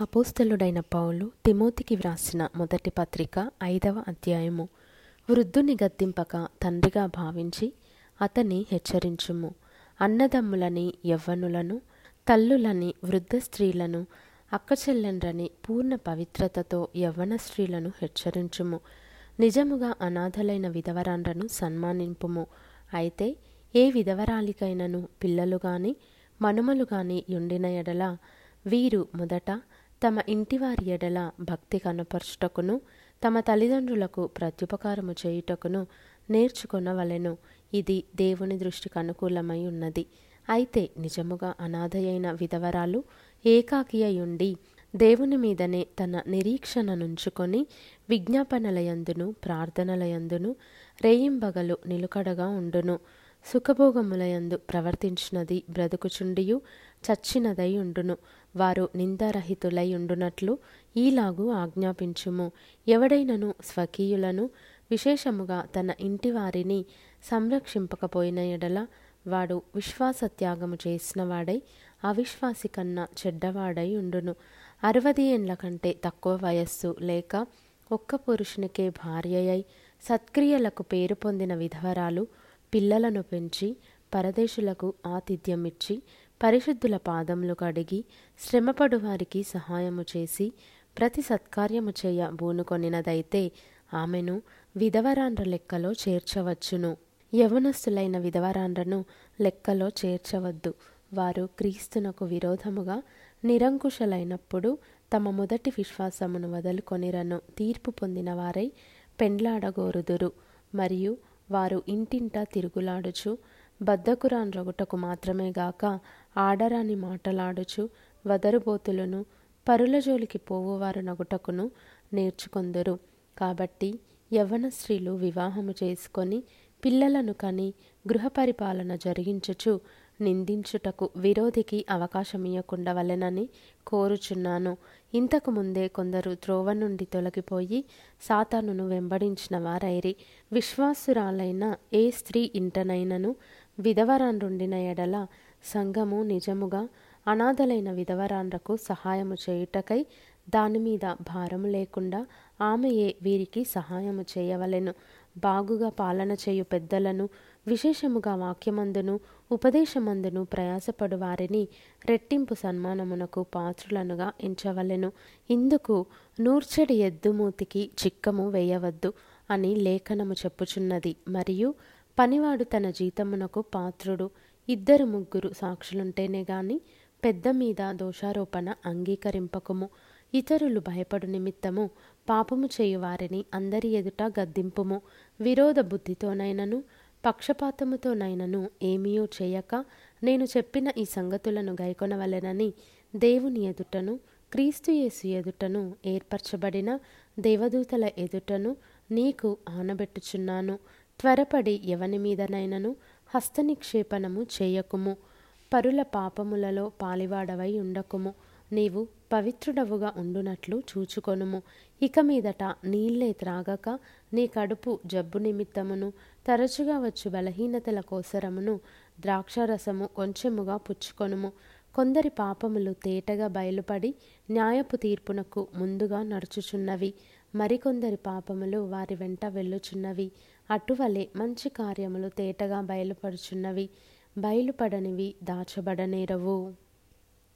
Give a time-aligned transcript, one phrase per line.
[0.00, 4.68] అపోస్తలుడైన పౌలు తిమోతికి వ్రాసిన మొదటి పత్రిక ఐదవ అధ్యాయము.
[5.30, 7.72] వృద్ధుని గద్దింపక తండ్రిగా భావించి
[8.20, 9.54] అతని హెచ్చరించుము.
[10.00, 11.80] అన్నదమ్ములని యవ్వనులను
[12.28, 14.06] తల్లులని వృద్ధ స్త్రీలను
[14.52, 18.80] అక్కచెల్లెండ్రని పూర్ణ పవిత్రతతో యవ్వన స్త్రీలను హెచ్చరించుము.
[19.40, 22.46] నిజముగా అనాథలైన విధవరాండ్రను సన్మానింపుము.
[22.94, 23.36] అయితే
[23.76, 25.96] ఏ విధవరాలికైనను పిల్లలు గాని
[26.42, 28.16] మనుమలు గాని యుండిన ఎడల
[28.66, 29.60] వీరు మొదట
[30.04, 32.80] తమ ఇంటివారి ఎడల భక్తి కనపరచుటకును
[33.26, 35.86] తమ తల్లిదండ్రులకు ప్రత్యుపకారము చేయుటకును
[36.30, 37.36] నేర్చుకొనవలెను.
[37.74, 40.06] ఇది దేవుని దృష్టికి అనుకూలమై ఉన్నది.
[40.48, 43.04] అయితే నిజముగా అనాథయైన విధవరాలు
[43.46, 44.56] ఏకాకియయుండి
[44.96, 47.66] దేవుని మీదనే తన నిరీక్షణనుంచుకొని
[48.10, 50.56] విజ్ఞాపనలయందును ప్రార్థనలయందును
[51.04, 52.98] రేయింబగలు నిలుకడగా ఉండును.
[53.44, 56.56] సుఖభోగములయందు ప్రవర్తించినది బ్రతుకుచుండియు
[57.04, 58.16] చచ్చినదై ఉండును
[58.56, 60.52] వారు నిందారహితులై ఉండునట్లు
[60.96, 62.46] ఈలాగు ఆజ్ఞాపించుము.
[62.86, 64.50] ఎవడైనను స్వకీయులను
[64.90, 66.80] విశేషముగా తన ఇంటి వారిని
[67.30, 68.78] సంరక్షింపకపోయిన ఎడల
[69.26, 71.58] వాడు విశ్వాసత్యాగము చేసినవాడై
[72.04, 74.34] అవిశ్వాసి కన్నా చెడ్డవాడై ఉండును
[74.84, 77.46] అరవది ఏండ్ల కంటే తక్కువ వయస్సు లేక
[77.92, 79.60] ఒక్క పురుషునికే భార్యయై
[80.02, 82.24] సత్క్రియలకు పేరు పొందిన విధవరాలు
[82.74, 83.76] పిల్లలను పెంచి
[84.14, 86.02] పరదేశులకు ఆతిథ్యమిచ్చి
[86.42, 88.04] పరిశుద్ధుల పాదములు కడిగి
[88.38, 90.52] శ్రమపడు వారికి సహాయము చేసి
[90.98, 93.52] ప్రతి సత్కార్యము చేయ బూనుకొనినదైతే
[93.94, 94.42] ఆమెను
[94.76, 96.96] విధవరాండ్ర లెక్కలో చేర్చవచ్చును.
[97.34, 99.04] యవనస్తులైన విధవరాండ్రను
[99.40, 100.74] లెక్కలో చేర్చవద్దు.
[101.14, 103.02] వారు క్రీస్తునకు విరోధముగా
[103.44, 104.78] నిరంకుశలైనప్పుడు
[105.16, 107.40] తమ మొదటి విశ్వాసమును వదులుకొనిరను.
[107.58, 108.72] తీర్పు పొందిన వారై
[109.20, 110.32] పెండ్లాడగోరుదురు.
[110.74, 111.16] మరియు
[111.50, 113.38] వారు ఇంటింటా తిరుగులాడుచు
[113.82, 116.00] బద్దకురాన్రగుటకు మాత్రమే గాక
[116.36, 117.88] ఆడరాని మాటలాడుచు
[118.26, 119.24] వదరుబోతులను
[119.68, 121.70] పరుల జోలికి పోవువారు నగుటకును
[122.12, 122.98] నేర్చుకొందరు.
[123.38, 123.98] కాబట్టి
[124.32, 126.42] యవ్వన స్త్రీలు వివాహము చేసుకొని
[126.84, 127.74] పిల్లలను కని
[128.12, 129.80] గృహ పరిపాలన జరిగించుచు
[130.20, 133.48] నిందించుటకు విరోధికి అవకాశమియ్యకుండా వలెనని
[133.86, 134.76] కోరుచున్నాను.
[135.14, 137.84] ఇంతకు ముందే కొందరు త్రోవ నుండి తొలగిపోయి
[138.22, 140.16] సాతానును వెంబడించిన వారైరి.
[140.52, 143.36] విశ్వాసురాలైన ఏ స్త్రీ ఇంటనైనను
[143.78, 145.26] విధవరాన్రుండిన ఎడల
[145.64, 146.88] సంఘము నిజముగా
[147.28, 150.06] అనాథలైన విధవరాన్రకు సహాయము చేయుటకై
[150.48, 152.26] దానిమీద భారము లేకుండా
[152.60, 154.94] ఆమెయే వీరికి సహాయము చేయవలెను.
[155.36, 157.28] బాగుగా పాలన చేయు పెద్దలను
[157.66, 159.20] విశేషముగా వాక్యమందును
[159.52, 161.68] ఉపదేశమందును ప్రయాసపడు వారిని
[162.06, 165.12] రెట్టింపు సన్మానమునకు పాత్రులనుగా ఎంచవలెను.
[165.50, 166.06] ఇందుకు
[166.40, 169.12] నూర్చడి ఎద్దుమూతికి చిక్కము వేయవద్దు
[169.50, 171.16] అని లేఖనము చెప్పుచున్నది.
[171.28, 171.74] మరియు
[172.18, 174.30] పనివాడు తన జీతమునకు పాత్రుడు.
[174.68, 176.80] ఇద్దరు ముగ్గురు సాక్షులుంటేనే గాని
[177.24, 179.88] పెద్ద మీద దోషారోపణ అంగీకరింపకము.
[180.34, 181.90] ఇతరులు భయపడు నిమిత్తము
[182.28, 185.00] పాపము చేయువారిని అందరి ఎదుట గద్దింపుము.
[185.40, 186.82] విరోధ బుద్ధితోనైనను
[187.26, 189.84] పక్షపాతముతోనైనను ఏమీయో చేయక
[190.22, 192.72] నేను చెప్పిన ఈ సంగతులను గైకొనవలెనని
[193.16, 194.20] దేవుని ఎదుటను
[194.52, 196.98] క్రీస్తుయేసు ఎదుటను ఏర్పరచబడిన
[197.38, 198.76] దేవదూతల ఎదుటను
[199.10, 200.78] నీకు ఆనబెట్టుచున్నాను.
[201.20, 202.96] త్వరపడి ఎవని మీదనైనను
[203.34, 205.16] హస్తనిక్షేపణము చేయకుము.
[205.74, 208.34] పరుల పాపములలో పాలివాడవై ఉండకుము.
[208.72, 211.62] నీవు పవిత్రుడవుగా ఉండునట్లు చూచుకొనుము.
[212.02, 213.98] ఇక మీదట నీళ్ళే త్రాగక
[214.32, 216.12] నీ కడుపు జబ్బు నిమిత్తమును
[216.46, 218.80] తరచుగా వచ్చు బలహీనతల కోసరమును
[219.20, 221.52] ద్రాక్షరసము కొంచెముగా పుచ్చుకొనుము.
[221.94, 224.14] కొందరి పాపములు తేటగా బయలుపడి
[224.50, 227.14] న్యాయపు తీర్పునకు ముందుగా నడుచుచున్నవి.
[227.54, 230.32] మరికొందరి పాపములు వారి వెంట వెళ్ళుచున్నవి.
[230.70, 233.90] అటువలే మంచి కార్యములు తేటగా బయలుపడుచున్నవి.
[234.38, 236.83] బయలుపడనివి దాచబడనేరవు.